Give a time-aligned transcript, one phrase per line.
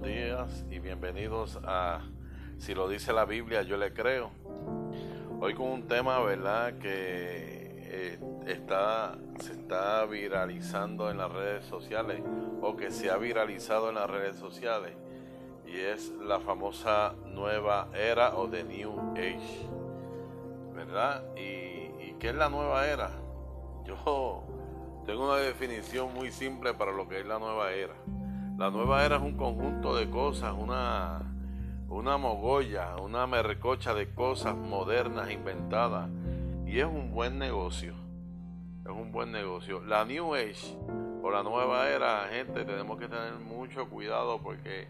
[0.00, 2.00] buenos días y bienvenidos a
[2.58, 4.30] Si lo dice la Biblia, yo le creo.
[5.40, 6.78] Hoy con un tema, ¿verdad?
[6.78, 12.22] Que eh, está, se está viralizando en las redes sociales
[12.60, 14.92] o que se ha viralizado en las redes sociales
[15.66, 19.68] y es la famosa nueva era o The New Age,
[20.74, 21.24] ¿verdad?
[21.36, 23.10] ¿Y, y qué es la nueva era?
[23.84, 24.44] Yo
[25.06, 27.94] tengo una definición muy simple para lo que es la nueva era.
[28.60, 31.22] La nueva era es un conjunto de cosas, una,
[31.88, 36.10] una mogolla, una mercocha de cosas modernas inventadas.
[36.66, 37.94] Y es un buen negocio.
[38.84, 39.82] Es un buen negocio.
[39.86, 40.76] La New Age
[41.22, 44.88] o la nueva era, gente, tenemos que tener mucho cuidado porque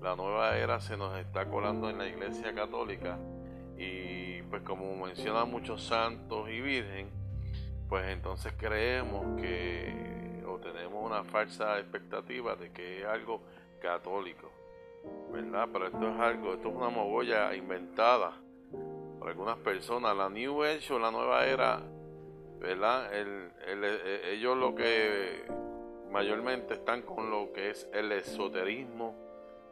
[0.00, 3.18] la nueva era se nos está colando en la iglesia católica.
[3.76, 7.08] Y pues como mencionan muchos santos y virgen,
[7.88, 10.09] pues entonces creemos que
[10.60, 13.40] tenemos una falsa expectativa de que es algo
[13.80, 14.50] católico,
[15.32, 15.68] ¿verdad?
[15.72, 18.32] Pero esto es algo, esto es una mogolla inventada
[19.18, 20.16] por algunas personas.
[20.16, 21.80] La New Age o la nueva era,
[22.58, 23.14] ¿verdad?
[23.14, 25.44] El, eh, ellos lo que
[26.10, 29.14] mayormente están con lo que es el esoterismo,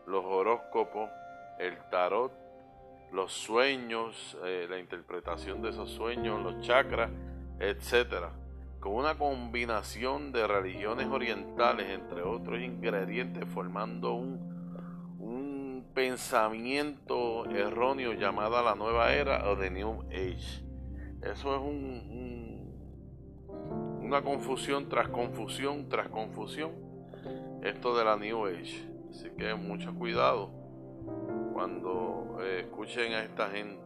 [0.06, 1.10] los horóscopos,
[1.58, 2.32] el tarot,
[3.12, 7.10] los sueños, eh, la interpretación de esos sueños, los chakras,
[7.58, 8.32] etcétera
[8.80, 18.62] con una combinación de religiones orientales, entre otros ingredientes, formando un, un pensamiento erróneo llamada
[18.62, 20.64] la nueva era o the New Age.
[21.22, 22.72] Eso es un,
[24.00, 26.70] una confusión tras confusión tras confusión,
[27.62, 28.88] esto de la New Age.
[29.10, 30.50] Así que mucho cuidado
[31.52, 33.78] cuando eh, escuchen a esta gente.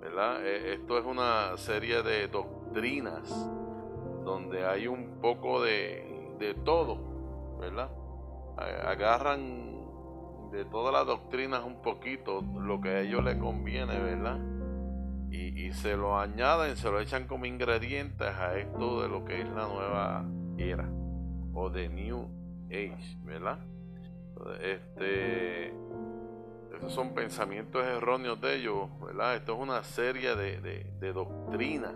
[0.00, 0.46] ¿verdad?
[0.46, 3.50] Eh, esto es una serie de doctrinas
[4.28, 7.90] donde hay un poco de, de todo, ¿verdad?
[8.56, 14.38] Agarran de todas las doctrinas un poquito lo que a ellos les conviene, ¿verdad?
[15.30, 19.40] Y, y, se lo añaden, se lo echan como ingredientes a esto de lo que
[19.40, 20.24] es la nueva
[20.56, 20.88] era
[21.54, 22.28] o de New
[22.66, 23.58] Age, ¿verdad?
[24.62, 25.68] Este,
[26.76, 29.36] esos son pensamientos erróneos de ellos, ¿verdad?
[29.36, 31.94] Esto es una serie de, de, de doctrinas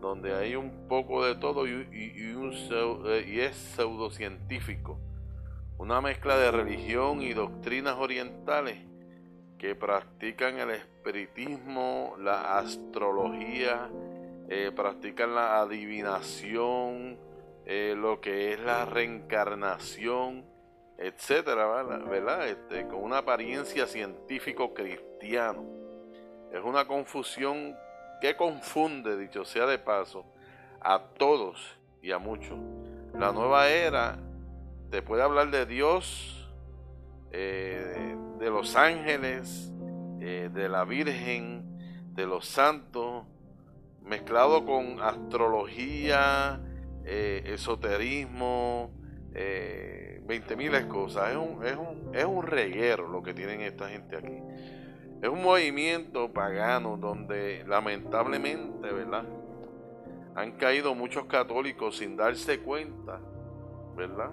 [0.00, 4.98] donde hay un poco de todo y, eh, y, es pseudocientífico.
[5.78, 8.78] Una mezcla de religión y doctrinas orientales
[9.58, 13.90] que practican el espiritismo, la astrología,
[14.48, 17.18] eh, practican la adivinación,
[17.66, 20.44] eh, lo que es la reencarnación,
[20.98, 22.48] etcétera, ¿verdad?
[22.48, 25.64] Este, con una apariencia científico cristiano.
[26.52, 27.76] Es una confusión
[28.20, 30.24] que confunde, dicho sea de paso,
[30.80, 32.58] a todos y a muchos.
[33.14, 34.18] La nueva era
[34.90, 36.48] te puede hablar de Dios,
[37.32, 39.72] eh, de los ángeles,
[40.20, 41.78] eh, de la Virgen,
[42.14, 43.24] de los santos,
[44.02, 46.60] mezclado con astrología,
[47.04, 48.90] eh, esoterismo,
[49.32, 51.30] veinte miles cosas.
[51.30, 54.38] Es un, es, un, es un reguero lo que tienen esta gente aquí.
[55.22, 59.24] Es un movimiento pagano donde lamentablemente, ¿verdad?
[60.34, 63.20] Han caído muchos católicos sin darse cuenta,
[63.94, 64.30] ¿verdad?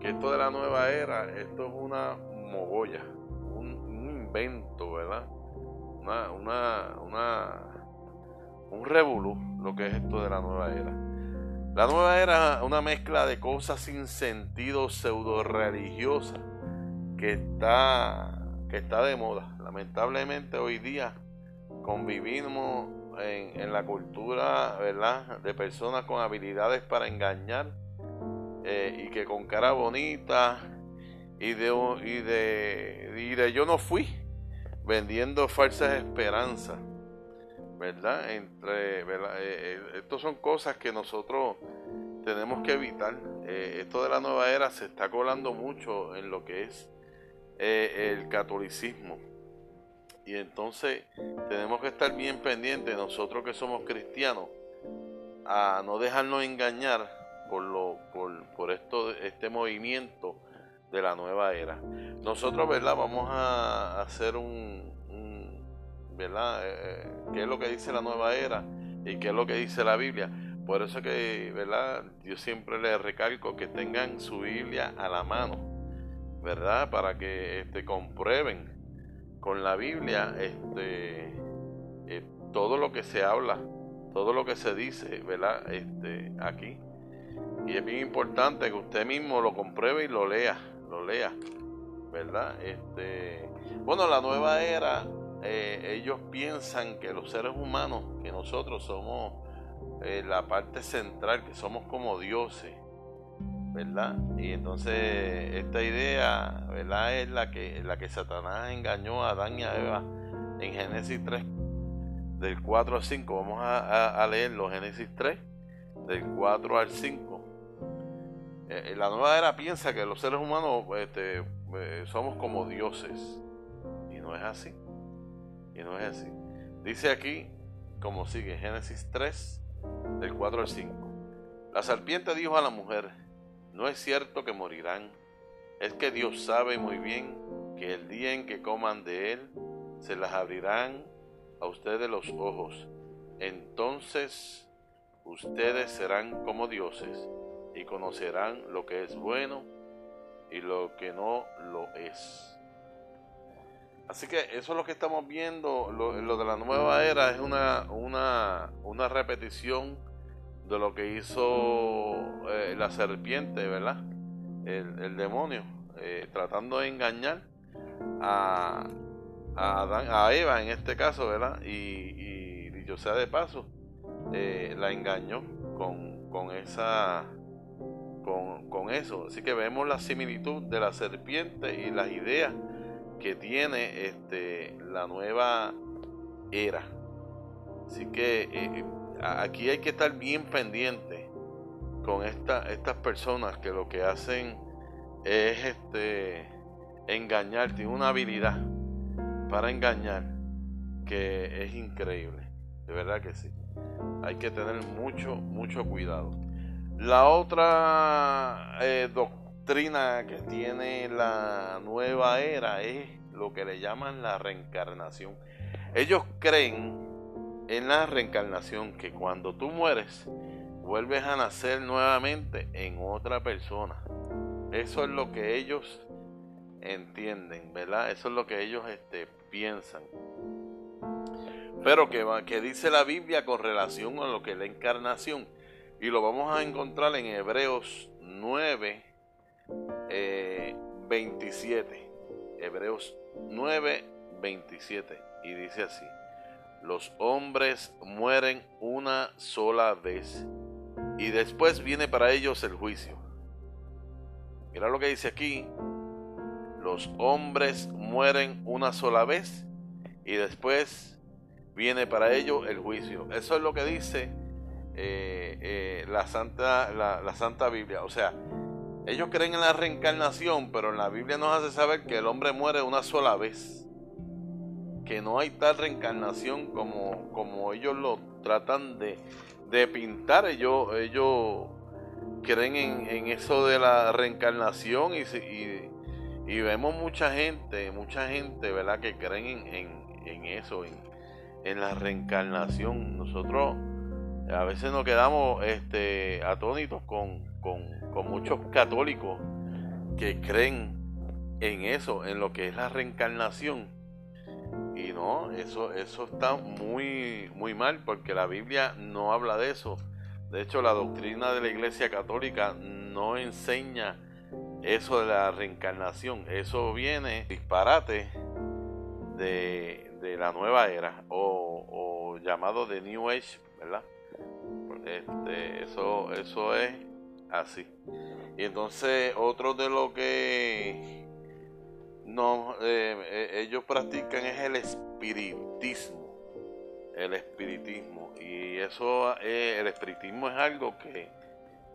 [0.00, 2.16] Que esto de la nueva era, esto es una
[2.50, 3.02] mogolla,
[3.54, 3.86] un,
[4.26, 5.26] invento, ¿verdad?
[5.30, 7.62] Una, una, una,
[8.70, 10.92] un revolú, lo que es esto de la nueva era.
[11.76, 16.34] La nueva era es una mezcla de cosas sin sentido pseudo religiosa
[17.16, 18.35] que está
[18.68, 19.56] que está de moda.
[19.62, 21.14] Lamentablemente hoy día
[21.82, 22.88] convivimos
[23.20, 25.38] en, la cultura, ¿verdad?
[25.38, 27.70] De personas con habilidades para engañar
[28.64, 30.58] eh, y que con cara bonita
[31.38, 31.72] y de,
[32.04, 34.08] y de, y de yo no fui
[34.84, 36.78] vendiendo falsas esperanzas,
[37.78, 38.32] ¿verdad?
[38.32, 39.00] Entre.
[39.00, 41.56] Eh, eh, estos son cosas que nosotros
[42.24, 43.16] tenemos que evitar.
[43.46, 46.90] esto de la nueva era se está colando mucho en lo que es
[47.58, 49.18] el catolicismo.
[50.24, 51.04] Y entonces
[51.48, 54.46] tenemos que estar bien pendientes, nosotros que somos cristianos,
[55.44, 57.08] a no dejarnos engañar
[57.48, 60.34] por, lo, por, por esto, este movimiento
[60.90, 61.76] de la nueva era.
[62.22, 62.96] Nosotros, ¿verdad?
[62.96, 64.92] Vamos a hacer un,
[66.16, 66.66] ¿verdad?
[66.66, 68.64] Eh, eh, ¿Qué es lo que dice la nueva era?
[69.04, 70.28] ¿Y qué es lo que dice la Biblia?
[70.66, 72.02] Por eso que, ¿verdad?
[72.24, 75.75] Yo siempre les recalco que tengan su Biblia a la mano
[76.46, 76.90] ¿verdad?
[76.90, 78.70] Para que este, comprueben
[79.40, 81.34] con la Biblia este,
[82.06, 82.22] eh,
[82.52, 83.58] todo lo que se habla,
[84.12, 85.68] todo lo que se dice, ¿verdad?
[85.72, 86.78] Este, aquí.
[87.66, 90.56] Y es bien importante que usted mismo lo compruebe y lo lea,
[90.88, 91.32] lo lea.
[92.12, 92.54] ¿verdad?
[92.62, 93.48] Este,
[93.84, 95.04] bueno, la nueva era,
[95.42, 99.32] eh, ellos piensan que los seres humanos, que nosotros somos
[100.02, 102.72] eh, la parte central, que somos como dioses,
[103.76, 104.16] ¿verdad?
[104.38, 107.14] Y entonces esta idea, ¿verdad?
[107.18, 110.02] Es la que, la que Satanás engañó a Adán y a Eva
[110.60, 111.44] en Génesis 3,
[112.38, 113.36] del 4 al 5.
[113.36, 115.38] Vamos a, a, leerlo, Génesis 3,
[116.06, 117.44] del 4 al 5.
[118.70, 121.44] Eh, la nueva era piensa que los seres humanos este,
[121.74, 123.38] eh, somos como dioses.
[124.10, 124.74] Y no es así.
[125.74, 126.28] Y no es así.
[126.82, 127.46] Dice aquí,
[128.00, 129.60] como sigue, Génesis 3,
[130.20, 130.94] del 4 al 5.
[131.74, 133.25] La serpiente dijo a la mujer,
[133.76, 135.12] no es cierto que morirán.
[135.80, 137.36] Es que Dios sabe muy bien
[137.76, 139.50] que el día en que coman de él,
[140.00, 141.04] se las abrirán
[141.60, 142.88] a ustedes los ojos.
[143.38, 144.66] Entonces
[145.24, 147.28] ustedes serán como dioses
[147.74, 149.62] y conocerán lo que es bueno
[150.50, 152.58] y lo que no lo es.
[154.08, 155.92] Así que eso es lo que estamos viendo.
[155.92, 159.98] Lo, de la nueva era es una, una, una repetición
[160.68, 162.16] de lo que hizo
[162.50, 164.02] eh, la serpiente, ¿verdad?
[164.64, 165.62] El, demonio,
[166.00, 167.42] eh, tratando de engañar
[168.20, 168.88] a,
[169.54, 171.62] a, Eva en este caso, ¿verdad?
[171.62, 173.66] Y, y yo sea de paso,
[174.32, 175.42] eh, la engañó
[175.76, 177.24] con, con esa
[178.24, 179.26] con, con, eso.
[179.28, 182.52] Así que vemos la similitud de la serpiente y las ideas
[183.20, 185.74] que tiene este, la nueva
[186.50, 186.82] era.
[187.86, 188.84] Así que
[189.22, 191.28] aquí hay que estar bien pendiente
[192.04, 194.56] con esta, estas personas que lo que hacen
[195.24, 196.48] es este
[197.08, 198.58] engañar, tiene una habilidad
[199.50, 200.24] para engañar
[201.04, 202.42] que es increíble,
[202.86, 203.50] de verdad que sí.
[204.22, 206.32] Hay que tener mucho, mucho cuidado.
[206.98, 214.38] La otra eh, doctrina que tiene la nueva era es lo que le llaman la
[214.38, 215.34] reencarnación.
[215.94, 217.05] Ellos creen
[217.68, 220.26] en la reencarnación, que cuando tú mueres,
[220.82, 223.96] vuelves a nacer nuevamente en otra persona.
[224.72, 226.00] Eso es lo que ellos
[226.80, 228.10] entienden, ¿verdad?
[228.10, 230.02] Eso es lo que ellos este, piensan.
[231.82, 235.46] Pero que, que dice la Biblia con relación a lo que es la encarnación.
[236.00, 239.02] Y lo vamos a encontrar en Hebreos 9,
[241.08, 241.96] 27.
[241.96, 242.06] Eh,
[242.60, 243.16] Hebreos
[243.48, 244.04] 9,
[244.40, 245.18] 27.
[245.44, 246.04] Y dice así
[246.86, 250.46] los hombres mueren una sola vez
[251.18, 253.18] y después viene para ellos el juicio.
[254.72, 255.66] Mira lo que dice aquí.
[256.80, 259.66] Los hombres mueren una sola vez
[260.24, 261.18] y después
[261.74, 263.26] viene para ellos el juicio.
[263.32, 264.30] Eso es lo que dice
[264.94, 268.04] eh, eh, la, Santa, la Santa Biblia.
[268.04, 268.32] O sea,
[269.06, 272.52] ellos creen en la reencarnación, pero en la Biblia nos hace saber que el hombre
[272.52, 273.85] muere una sola vez
[275.06, 279.16] que no hay tal reencarnación como, como ellos lo tratan de,
[279.86, 280.46] pintar.
[280.46, 281.68] Ellos, ellos
[282.42, 285.22] creen en, eso de la reencarnación y,
[286.50, 289.00] y, vemos mucha gente, mucha gente, ¿verdad?
[289.00, 289.66] Que creen
[290.26, 293.16] en, eso, en, la reencarnación.
[293.16, 293.76] Nosotros
[294.52, 299.38] a veces nos quedamos este, atónitos con, con muchos católicos
[300.16, 300.96] que creen
[301.60, 303.95] en eso, en lo que es la reencarnación
[304.94, 309.96] y no, eso, eso está muy, muy mal porque la Biblia no habla de eso.
[310.50, 314.16] De hecho, la doctrina de la Iglesia Católica no enseña
[314.82, 316.44] eso de la reencarnación.
[316.48, 318.28] Eso viene disparate
[319.36, 324.02] de, de la nueva era o, llamado de New Age, ¿verdad?
[325.04, 326.94] Este, eso, eso es
[327.50, 327.86] así.
[328.56, 331.15] Y entonces, otro de lo que
[332.36, 336.36] no, eh, eh, ellos practican es el espiritismo,
[337.16, 338.34] el espiritismo.
[338.38, 341.30] Y eso, eh, el espiritismo es algo que,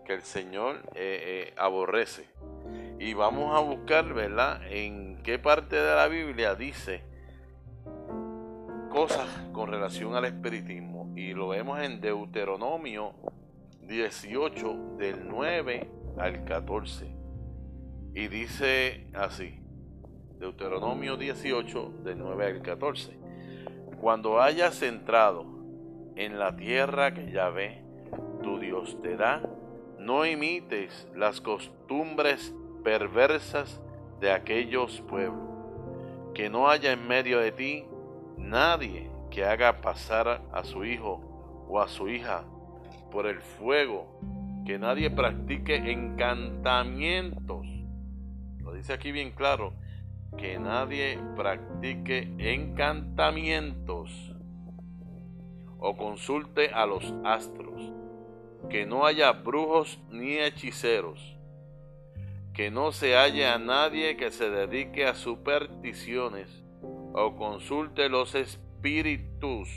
[0.03, 0.81] que el Señor
[1.57, 2.25] aborrece.
[2.98, 4.62] Y vamos a buscar, ¿verdad?
[4.67, 7.03] En qué parte de la Biblia dice
[8.89, 11.13] cosas con relación al espiritismo.
[11.15, 13.13] Y lo vemos en Deuteronomio
[13.83, 17.15] 18, del 9 al 14.
[18.15, 19.60] Y dice así.
[20.41, 23.15] Deuteronomio 18, del 9 al 14.
[24.01, 25.45] Cuando hayas entrado
[26.15, 27.83] en la tierra que Yahvé,
[28.41, 29.43] tu Dios te da,
[30.00, 33.79] no imites las costumbres perversas
[34.19, 35.48] de aquellos pueblos.
[36.33, 37.86] Que no haya en medio de ti
[38.36, 42.45] nadie que haga pasar a su hijo o a su hija
[43.12, 44.19] por el fuego.
[44.65, 47.67] Que nadie practique encantamientos.
[48.57, 49.74] Lo dice aquí bien claro
[50.38, 54.33] que nadie practique encantamientos
[55.77, 57.91] o consulte a los astros,
[58.69, 61.38] que no haya brujos ni hechiceros,
[62.53, 66.63] que no se halle a nadie que se dedique a supersticiones
[67.13, 69.69] o consulte los espíritus,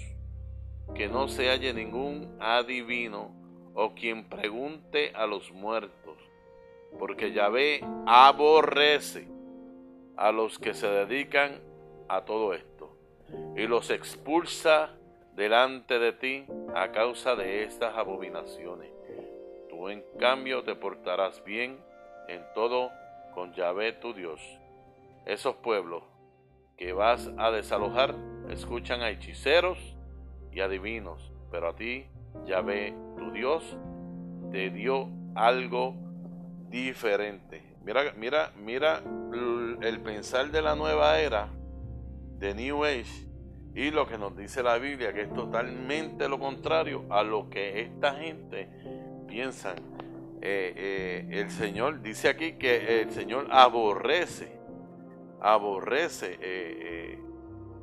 [0.94, 3.34] que no se halle ningún adivino
[3.74, 6.18] o quien pregunte a los muertos,
[6.98, 9.33] porque Yahvé aborrece
[10.16, 11.60] a los que se dedican
[12.08, 12.96] a todo esto
[13.56, 14.90] y los expulsa
[15.34, 18.90] delante de ti a causa de estas abominaciones.
[19.68, 21.78] Tú en cambio te portarás bien
[22.28, 22.90] en todo
[23.34, 24.40] con Yahvé tu Dios.
[25.26, 26.02] Esos pueblos
[26.76, 28.14] que vas a desalojar
[28.50, 29.78] escuchan a hechiceros
[30.52, 32.06] y adivinos, pero a ti
[32.46, 33.76] Yahvé tu Dios
[34.52, 35.94] te dio algo
[36.68, 37.62] diferente.
[37.84, 39.02] Mira, mira, mira
[39.82, 41.48] el pensar de la nueva era,
[42.38, 43.24] de New Age,
[43.74, 47.80] y lo que nos dice la Biblia, que es totalmente lo contrario a lo que
[47.80, 48.68] esta gente
[49.26, 49.74] piensa.
[50.40, 54.52] Eh, eh, el Señor dice aquí que el Señor aborrece,
[55.40, 57.18] aborrece eh,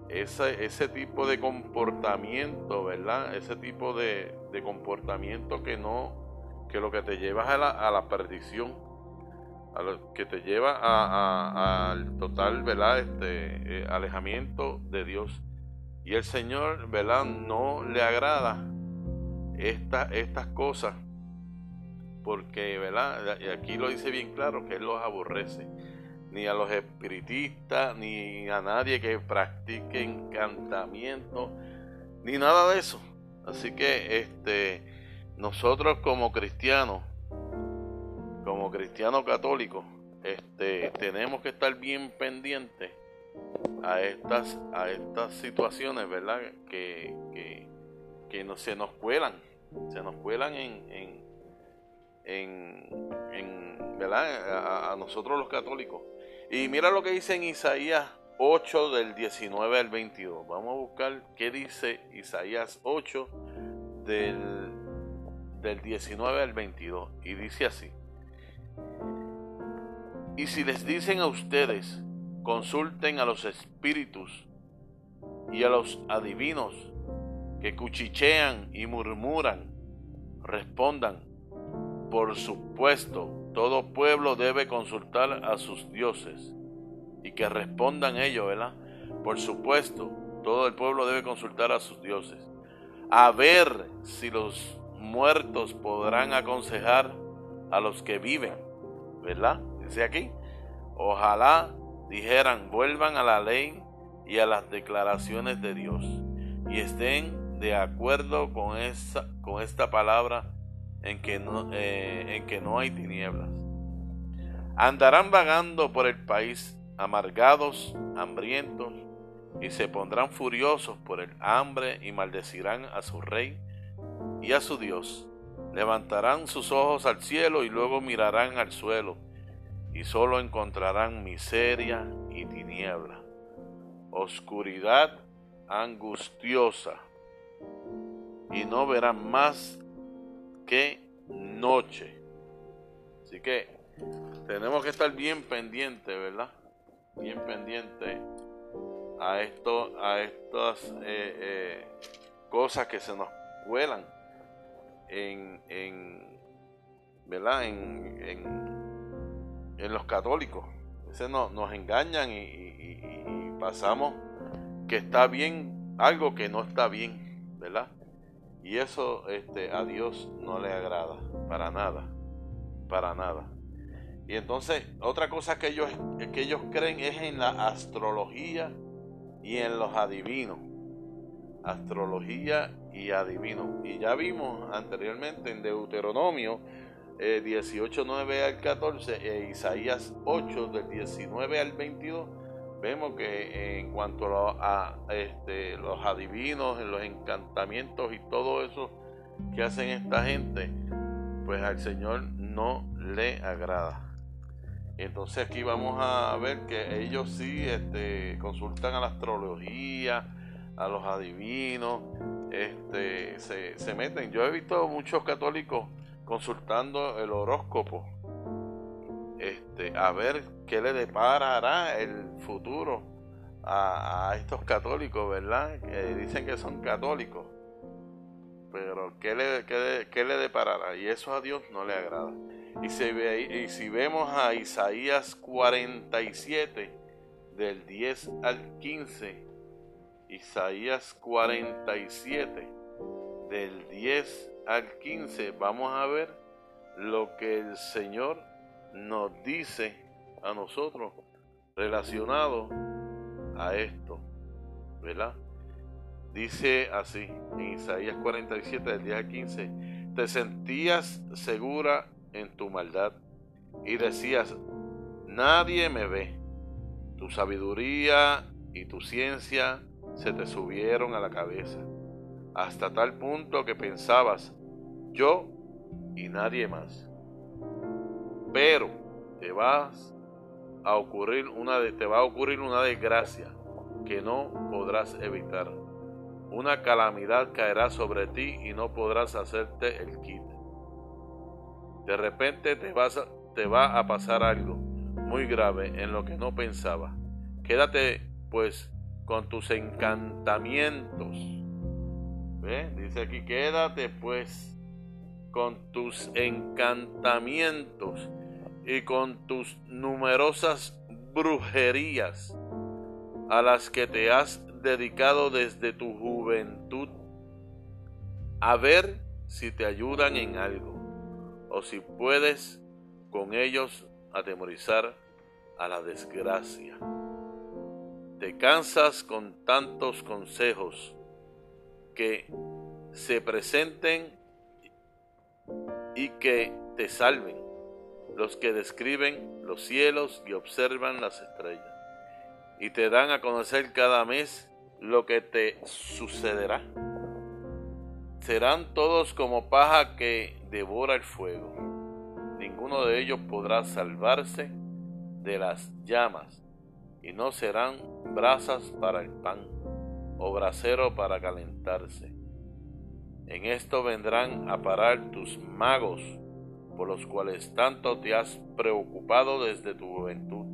[0.09, 3.35] ese, ese, tipo de comportamiento, ¿verdad?
[3.35, 4.33] Ese tipo de,
[4.63, 8.90] comportamiento que no, que lo que te lleva a la, a la perdición
[10.13, 12.99] que te lleva al total ¿verdad?
[12.99, 15.41] Este, alejamiento de Dios.
[16.03, 17.25] Y el Señor, ¿verdad?
[17.25, 18.57] No le agrada
[19.57, 20.95] esta, estas cosas.
[22.23, 23.39] Porque, ¿verdad?
[23.39, 25.67] Y aquí lo dice bien claro que Él los aborrece.
[26.31, 31.51] Ni a los espiritistas, ni a nadie que practique encantamiento,
[32.23, 33.01] ni nada de eso.
[33.45, 34.81] Así que este,
[35.37, 37.01] nosotros como cristianos,
[38.43, 39.85] como cristianos católicos,
[40.23, 42.91] este, tenemos que estar bien pendientes
[43.83, 46.39] a estas, a estas situaciones, ¿verdad?
[46.69, 47.15] Que,
[48.29, 49.33] que, no, se nos cuelan,
[49.89, 51.21] se nos cuelan en,
[52.23, 52.87] en,
[53.97, 54.91] ¿verdad?
[54.91, 56.01] A, nosotros los católicos.
[56.49, 60.47] Y mira lo que dice en Isaías 8 del 19 al 22.
[60.47, 63.29] Vamos a buscar qué dice Isaías 8
[64.05, 64.71] del,
[65.61, 67.09] del 19 al 22.
[67.23, 67.91] Y dice así.
[70.41, 72.01] Y si les dicen a ustedes,
[72.41, 74.47] consulten a los espíritus
[75.53, 76.73] y a los adivinos
[77.61, 79.69] que cuchichean y murmuran,
[80.41, 81.19] respondan,
[82.09, 86.55] por supuesto, todo pueblo debe consultar a sus dioses
[87.23, 88.73] y que respondan ellos, ¿verdad?
[89.23, 90.09] Por supuesto,
[90.43, 92.39] todo el pueblo debe consultar a sus dioses.
[93.11, 97.13] A ver si los muertos podrán aconsejar
[97.69, 98.55] a los que viven,
[99.21, 99.61] ¿verdad?
[99.91, 100.31] Dice aquí,
[100.95, 101.69] ojalá
[102.07, 103.83] dijeran, vuelvan a la ley
[104.25, 106.05] y a las declaraciones de Dios
[106.69, 110.45] y estén de acuerdo con, esa, con esta palabra
[111.03, 113.49] en que, no, eh, en que no hay tinieblas.
[114.77, 118.93] Andarán vagando por el país amargados, hambrientos,
[119.59, 123.59] y se pondrán furiosos por el hambre y maldecirán a su rey
[124.41, 125.27] y a su Dios.
[125.73, 129.17] Levantarán sus ojos al cielo y luego mirarán al suelo
[129.93, 133.21] y solo encontrarán miseria y tiniebla,
[134.11, 135.19] oscuridad
[135.67, 136.95] angustiosa,
[138.51, 139.79] y no verán más
[140.65, 142.17] que noche.
[143.23, 143.69] Así que
[144.47, 146.49] tenemos que estar bien pendientes, ¿verdad?
[147.15, 148.17] Bien pendientes
[149.19, 151.87] a esto, a estas eh, eh,
[152.49, 153.29] cosas que se nos
[153.67, 154.05] cuelan
[155.09, 156.39] en, en
[157.27, 157.65] ¿verdad?
[157.65, 158.60] en
[159.89, 160.65] los católicos.
[161.11, 162.61] Ese no, nos engañan y,
[163.59, 164.15] pasamos
[164.87, 167.89] que está bien algo que no está bien, ¿verdad?
[168.63, 172.07] Y eso este, a Dios no le agrada, para nada,
[172.89, 173.47] para nada.
[174.27, 175.89] Y entonces, otra cosa que ellos,
[176.31, 178.71] que ellos creen es en la astrología
[179.43, 180.57] y en los adivinos.
[181.63, 183.85] Astrología y adivinos.
[183.85, 186.59] Y ya vimos anteriormente en Deuteronomio
[187.21, 192.27] eh, 18, 9 al 14 e Isaías 8 del 19 al 22,
[192.81, 194.25] vemos que en cuanto
[194.59, 198.89] a, este, los adivinos, los encantamientos y todo eso
[199.53, 200.71] que hacen esta gente,
[201.45, 204.01] pues al Señor no le agrada.
[204.97, 210.25] Entonces aquí vamos a ver que ellos sí este, consultan a la astrología,
[210.75, 212.01] a los adivinos,
[212.51, 214.31] este, se, se meten.
[214.31, 215.85] Yo he visto muchos católicos
[216.31, 218.05] consultando el horóscopo
[219.37, 223.03] este, a ver qué le deparará el futuro
[223.65, 225.81] a, estos católicos, ¿verdad?
[225.81, 227.45] Que dicen que son católicos.
[228.71, 229.65] Pero ¿qué le,
[230.09, 230.95] qué, le deparará?
[230.95, 232.31] Y eso a Dios no le agrada.
[232.81, 236.97] Y, se ve, y si vemos a Isaías 47,
[237.57, 239.47] del 10 al 15,
[240.29, 242.69] Isaías 47,
[243.49, 246.33] del 10 al 15, vamos a ver
[246.97, 248.41] lo que el Señor
[248.93, 249.97] nos dice
[250.41, 251.11] a nosotros
[251.75, 252.69] relacionado
[253.57, 254.21] a esto,
[255.01, 255.35] ¿verdad?
[256.33, 259.71] Dice así en Isaías 47 del 10 al 15,
[260.15, 263.11] te sentías segura en tu maldad
[263.85, 264.55] y decías,
[265.27, 266.37] nadie me ve.
[267.17, 269.83] Tu sabiduría y tu ciencia
[270.15, 271.79] se te subieron a la cabeza,
[272.55, 274.53] hasta tal punto que pensabas,
[275.11, 275.47] yo
[276.15, 277.07] y nadie más.
[278.53, 278.89] Pero
[279.39, 280.15] te vas
[280.83, 283.53] a ocurrir una te va a ocurrir una desgracia
[284.05, 285.71] que no podrás evitar.
[286.49, 290.53] Una calamidad caerá sobre ti y no podrás hacerte el quite.
[292.05, 293.19] De repente te, vas
[293.55, 297.15] te va a pasar algo muy grave en lo que no pensaba.
[297.63, 298.91] Quédate pues
[299.25, 301.37] con tus encantamientos.
[302.95, 304.70] Dice aquí, quédate pues
[305.51, 308.29] con tus encantamientos
[308.85, 310.97] y con tus numerosas
[311.33, 312.55] brujerías
[313.49, 317.09] a las que te has dedicado desde tu juventud,
[318.59, 320.95] a ver si te ayudan en algo
[321.69, 322.81] o si puedes
[323.29, 325.15] con ellos atemorizar
[325.77, 326.97] a la desgracia.
[328.39, 331.15] Te cansas con tantos consejos
[332.15, 332.47] que
[333.13, 334.40] se presenten
[336.15, 337.57] y que te salven
[338.35, 341.93] los que describen los cielos y observan las estrellas,
[342.79, 344.69] y te dan a conocer cada mes
[344.99, 346.81] lo que te sucederá.
[348.39, 351.75] Serán todos como paja que devora el fuego.
[352.57, 356.63] Ninguno de ellos podrá salvarse de las llamas,
[357.21, 357.97] y no serán
[358.33, 359.67] brasas para el pan
[360.37, 362.40] o brasero para calentarse.
[363.51, 366.21] En esto vendrán a parar tus magos
[366.95, 370.65] por los cuales tanto te has preocupado desde tu juventud.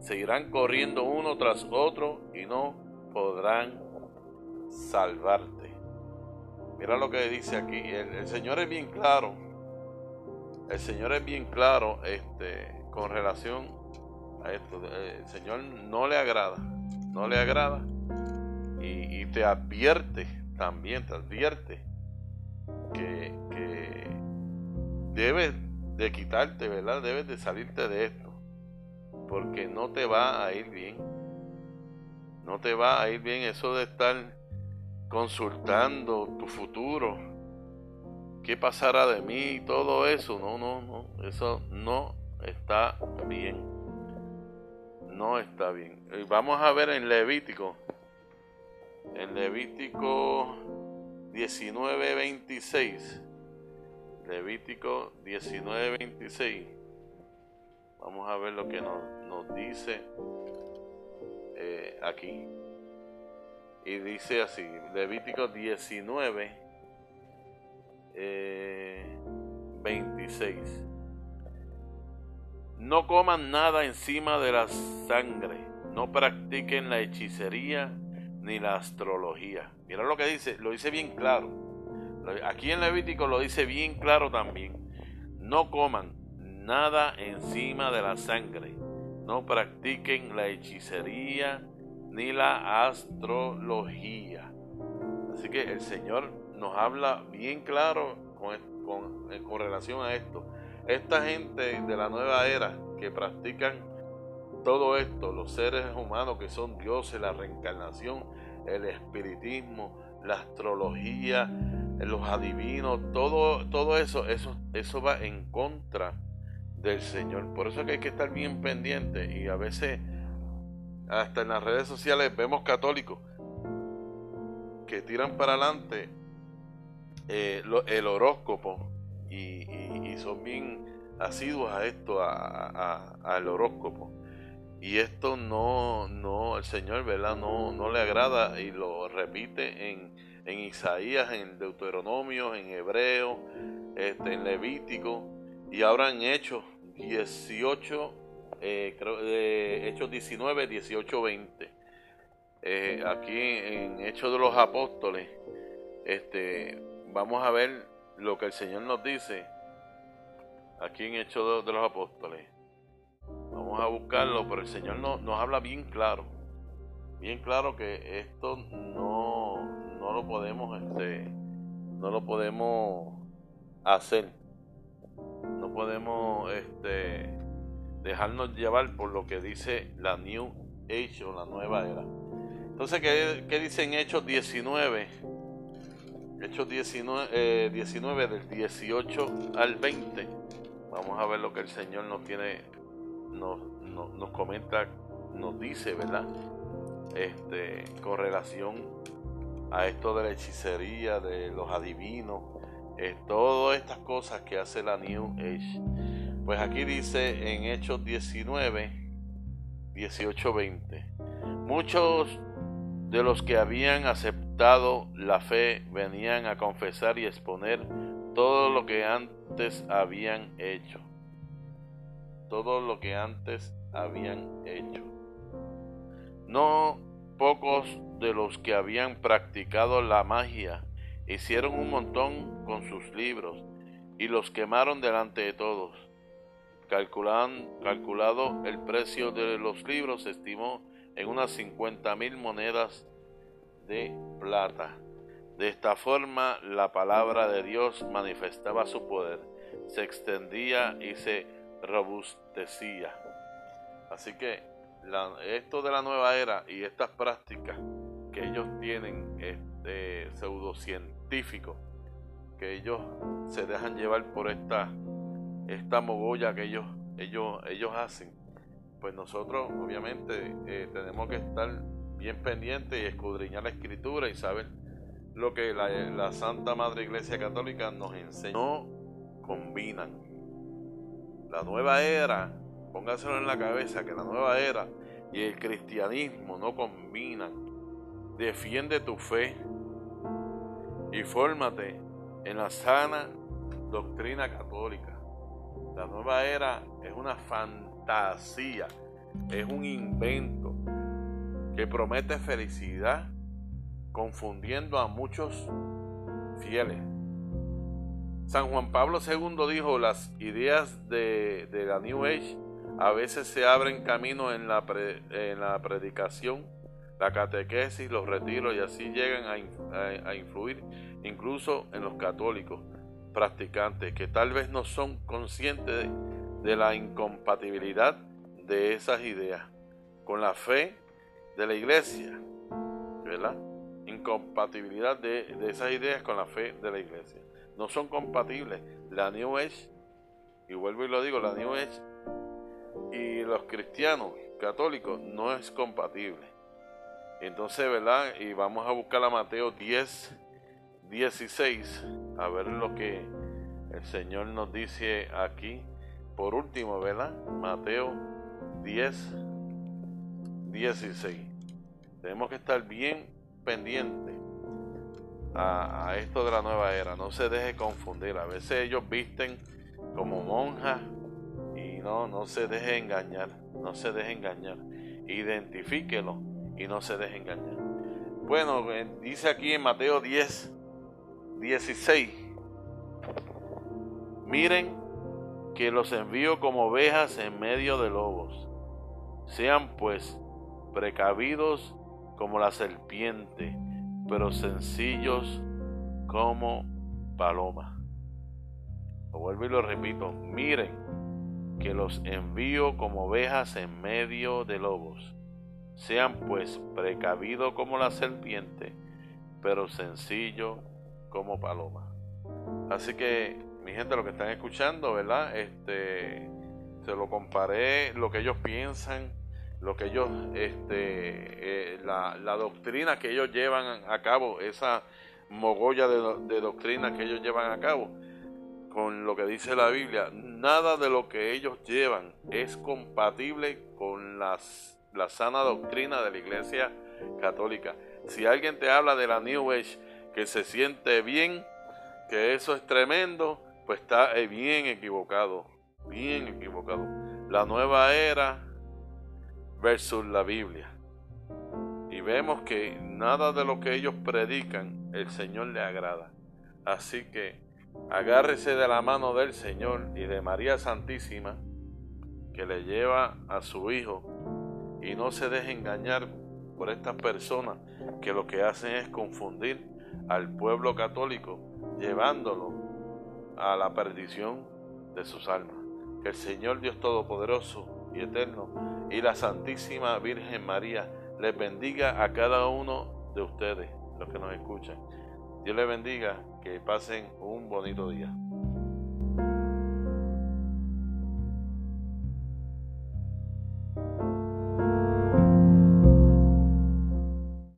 [0.00, 2.74] Seguirán corriendo uno tras otro y no
[3.12, 3.80] podrán
[4.90, 5.72] salvarte.
[6.80, 7.78] Mira lo que dice aquí.
[7.78, 9.34] El, Señor es bien claro.
[10.68, 13.68] El Señor es bien claro este, con relación
[14.44, 14.82] a esto.
[14.84, 16.56] El Señor no le agrada.
[17.12, 17.80] No le agrada.
[18.80, 20.26] Y, te advierte
[20.56, 21.87] también, te advierte
[22.92, 24.06] que, que
[25.14, 25.54] debes
[25.96, 27.02] de quitarte, ¿verdad?
[27.02, 28.32] Debes de salirte de esto.
[29.28, 30.96] Porque no te va a ir bien.
[32.44, 34.16] No te va a ir bien eso de estar
[35.08, 37.18] consultando tu futuro.
[38.42, 39.56] ¿Qué pasará de mí?
[39.56, 40.38] Y todo eso.
[40.38, 41.26] No, no, no.
[41.26, 42.96] Eso no está
[43.26, 43.60] bien.
[45.10, 46.06] No está bien.
[46.28, 47.76] Vamos a ver en Levítico.
[49.14, 50.77] En Levítico
[51.32, 53.20] 19, 26.
[54.26, 56.66] Levítico 19:26.
[58.00, 60.00] Vamos a ver lo que nos, nos dice
[61.56, 62.46] eh, aquí.
[63.84, 66.50] Y dice así, Levítico 19,
[69.82, 70.56] 26.
[70.56, 70.88] Eh,
[72.78, 75.56] no coman nada encima de la sangre,
[75.94, 77.90] no practiquen la hechicería
[78.40, 79.70] ni la astrología.
[79.86, 81.68] Mira lo que dice, lo dice bien claro
[82.44, 84.76] Aquí en Levítico lo dice bien claro también.
[85.40, 88.74] No coman nada encima de la sangre.
[89.24, 91.62] No practiquen la hechicería
[92.10, 94.52] ni la astrología.
[95.32, 100.44] Así que el Señor nos habla bien claro con, con, eh, relación a esto.
[100.86, 103.76] Esta gente de la nueva era que practican
[104.68, 108.22] todo esto, los seres humanos que son dioses, la reencarnación,
[108.66, 111.50] el espiritismo, la astrología,
[111.98, 116.12] los adivinos, todo, todo eso, eso, eso va en contra
[116.82, 117.54] del Señor.
[117.54, 120.00] Por eso que hay que estar bien pendiente y a veces
[121.08, 123.20] hasta en las redes sociales vemos católicos
[124.86, 126.10] que tiran para adelante
[127.26, 128.86] eh, el horóscopo
[129.30, 129.64] y,
[130.18, 130.84] son bien
[131.18, 134.17] asiduos a esto, al horóscopo.
[134.80, 137.36] Y esto no, no, el Señor, ¿verdad?
[137.36, 143.38] No, no le agrada y lo repite en en Isaías, en Deuteronomio, en Hebreo,
[143.94, 145.22] este, en Levítico
[145.70, 146.64] y ahora en Hechos
[146.94, 148.14] 18,
[148.62, 151.70] eh, creo, Hechos 19, 18, 20.
[153.06, 155.28] aquí en Hechos de los Apóstoles,
[156.06, 157.86] este, vamos a ver
[158.16, 159.44] lo que el Señor nos dice
[160.80, 162.46] aquí en Hechos de, los Apóstoles.
[163.78, 166.24] A buscarlo, pero el Señor no, nos habla bien claro.
[167.20, 169.62] Bien claro que esto no,
[169.98, 171.30] no lo podemos, este,
[171.98, 173.14] no lo podemos
[173.84, 174.30] hacer.
[175.60, 177.30] No podemos este,
[178.02, 180.52] dejarnos llevar por lo que dice la New
[180.88, 182.02] Age o la nueva era.
[182.70, 185.08] Entonces, ¿qué, qué dice en Hechos 19?
[186.40, 190.28] Hechos 19, 19 eh, del 18 al 20.
[190.90, 192.60] Vamos a ver lo que el Señor nos tiene,
[193.32, 194.88] nos, nos, comenta,
[195.34, 196.26] nos dice, ¿verdad?
[197.14, 198.76] Este, con relación
[199.70, 202.42] a esto de la hechicería, de los adivinos,
[202.98, 205.80] eh, todas estas cosas que hace la New Age.
[206.44, 208.90] Pues aquí dice en Hechos 19,
[209.94, 211.06] 18, 20.
[211.66, 212.40] Muchos
[213.10, 217.86] de los que habían aceptado la fe venían a confesar y exponer
[218.34, 221.00] todo lo que antes habían hecho.
[222.48, 225.02] Todo lo que antes habían hecho.
[226.46, 226.98] No
[227.36, 227.86] pocos
[228.18, 230.84] de los que habían practicado la magia
[231.26, 233.62] hicieron un montón con sus libros
[234.18, 235.96] y los quemaron delante de todos.
[236.88, 240.82] calculado el precio de los libros, se estimó
[241.16, 243.06] en unas 50 mil monedas
[243.86, 244.96] de plata.
[245.58, 249.40] De esta forma la palabra de Dios manifestaba su poder,
[249.88, 251.46] se extendía y se
[251.82, 253.14] robustecía.
[254.10, 254.62] Así que
[255.44, 257.78] esto de la nueva era y estas prácticas
[258.32, 261.76] que ellos tienen este, pseudocientíficos,
[262.58, 263.00] que ellos
[263.48, 264.90] se dejan llevar por esta,
[265.68, 266.86] esta mogolla que ellos,
[267.16, 268.30] ellos, ellos hacen,
[269.00, 271.70] pues nosotros obviamente eh, tenemos que estar
[272.16, 274.66] bien pendientes y escudriñar la escritura y saber
[275.34, 278.52] lo que la, Santa Madre Iglesia Católica nos enseña.
[278.52, 278.86] No
[279.42, 280.27] combinan.
[281.50, 282.52] La nueva era,
[282.92, 284.86] póngaselo en la cabeza que la nueva era
[285.32, 287.52] y el cristianismo no combinan.
[288.36, 289.56] Defiende tu fe
[291.12, 291.98] y fórmate
[292.44, 293.28] en la sana
[293.90, 295.18] doctrina católica.
[295.96, 298.86] La nueva era es una fantasía,
[299.50, 300.74] es un invento
[301.76, 303.28] que promete felicidad
[304.12, 305.66] confundiendo a muchos
[306.58, 307.17] fieles.
[308.48, 312.56] San Juan Pablo II dijo, las ideas de, la New Age
[312.98, 314.82] a veces se abren camino en la,
[315.30, 316.64] en la predicación,
[317.20, 319.44] la catequesis, los retiros y así llegan
[319.92, 320.82] a, influir
[321.24, 322.80] incluso en los católicos
[323.34, 326.08] practicantes que tal vez no son conscientes
[326.62, 328.16] de la incompatibilidad
[328.64, 329.62] de esas ideas
[330.24, 330.96] con la fe
[331.58, 332.40] de la iglesia,
[333.24, 333.56] ¿verdad?
[334.06, 337.42] incompatibilidad de, esas ideas con la fe de la iglesia.
[337.78, 338.82] No son compatibles.
[339.10, 339.88] La New Age,
[340.68, 342.02] y vuelvo y lo digo, la New Age
[343.12, 346.44] y los cristianos católicos no es compatible.
[347.40, 348.34] Entonces, ¿verdad?
[348.40, 350.36] Y vamos a buscar a Mateo 10,
[351.08, 352.04] 16,
[352.36, 353.24] a ver lo que
[353.92, 355.80] el Señor nos dice aquí.
[356.36, 357.32] Por último, ¿verdad?
[357.46, 358.12] Mateo
[358.82, 359.34] 10,
[360.72, 361.38] 16.
[362.22, 363.26] Tenemos que estar bien
[363.64, 364.37] pendiente
[365.58, 367.16] a, esto de la nueva era.
[367.16, 368.36] No se deje confundir.
[368.38, 369.58] A veces ellos visten
[370.14, 371.00] como monjas
[371.76, 373.50] y no, no se deje engañar.
[373.74, 374.78] No se deje engañar.
[375.26, 376.40] Identifíquelo
[376.76, 377.76] y no se deje engañar.
[378.46, 378.86] Bueno,
[379.20, 380.72] dice aquí en Mateo 10,
[381.60, 382.30] 16.
[384.46, 384.96] Miren
[385.74, 388.68] que los envío como ovejas en medio de lobos.
[389.46, 390.38] Sean pues
[390.94, 391.94] precavidos
[392.36, 393.76] como la serpiente,
[394.28, 395.62] pero sencillos
[396.26, 396.84] como
[397.36, 397.98] paloma.
[399.32, 401.08] Lo vuelvo y lo repito, miren
[401.80, 405.34] que los envío como ovejas en medio de lobos.
[405.94, 408.92] Sean pues precavidos como la serpiente,
[409.62, 410.78] pero sencillos
[411.30, 412.12] como paloma.
[412.90, 415.56] Así que, mi gente, lo que están escuchando, ¿verdad?
[415.56, 416.48] Este,
[417.04, 419.37] se lo comparé, lo que ellos piensan
[419.80, 425.02] lo que ellos, este, eh, la, doctrina que ellos llevan a cabo, esa
[425.50, 428.10] mogolla de, doctrina que ellos llevan a cabo,
[428.90, 434.38] con lo que dice la Biblia, nada de lo que ellos llevan es compatible con
[434.38, 436.92] las, la sana doctrina de la Iglesia
[437.40, 437.94] Católica.
[438.26, 439.98] Si alguien te habla de la New Age,
[440.34, 441.64] que se siente bien,
[442.28, 445.66] que eso es tremendo, pues está eh, bien equivocado,
[446.08, 447.06] bien equivocado.
[447.48, 448.67] La nueva era
[449.80, 450.88] versus la Biblia.
[452.10, 456.30] Y vemos que nada de lo que ellos predican el Señor le agrada.
[456.84, 457.60] Así que
[458.10, 461.56] agárrese de la mano del Señor y de María Santísima
[462.54, 466.28] que le lleva a su Hijo y no se deje engañar
[466.76, 467.78] por estas personas
[468.20, 469.86] que lo que hacen es confundir
[470.28, 471.60] al pueblo católico
[472.00, 472.72] llevándolo
[473.56, 474.60] a la perdición
[475.14, 475.76] de sus almas.
[476.22, 482.68] Que el Señor Dios Todopoderoso Eterno y la Santísima Virgen María les bendiga a cada
[482.68, 484.98] uno de ustedes, los que nos escuchan.
[485.64, 488.32] Dios les bendiga, que pasen un bonito día.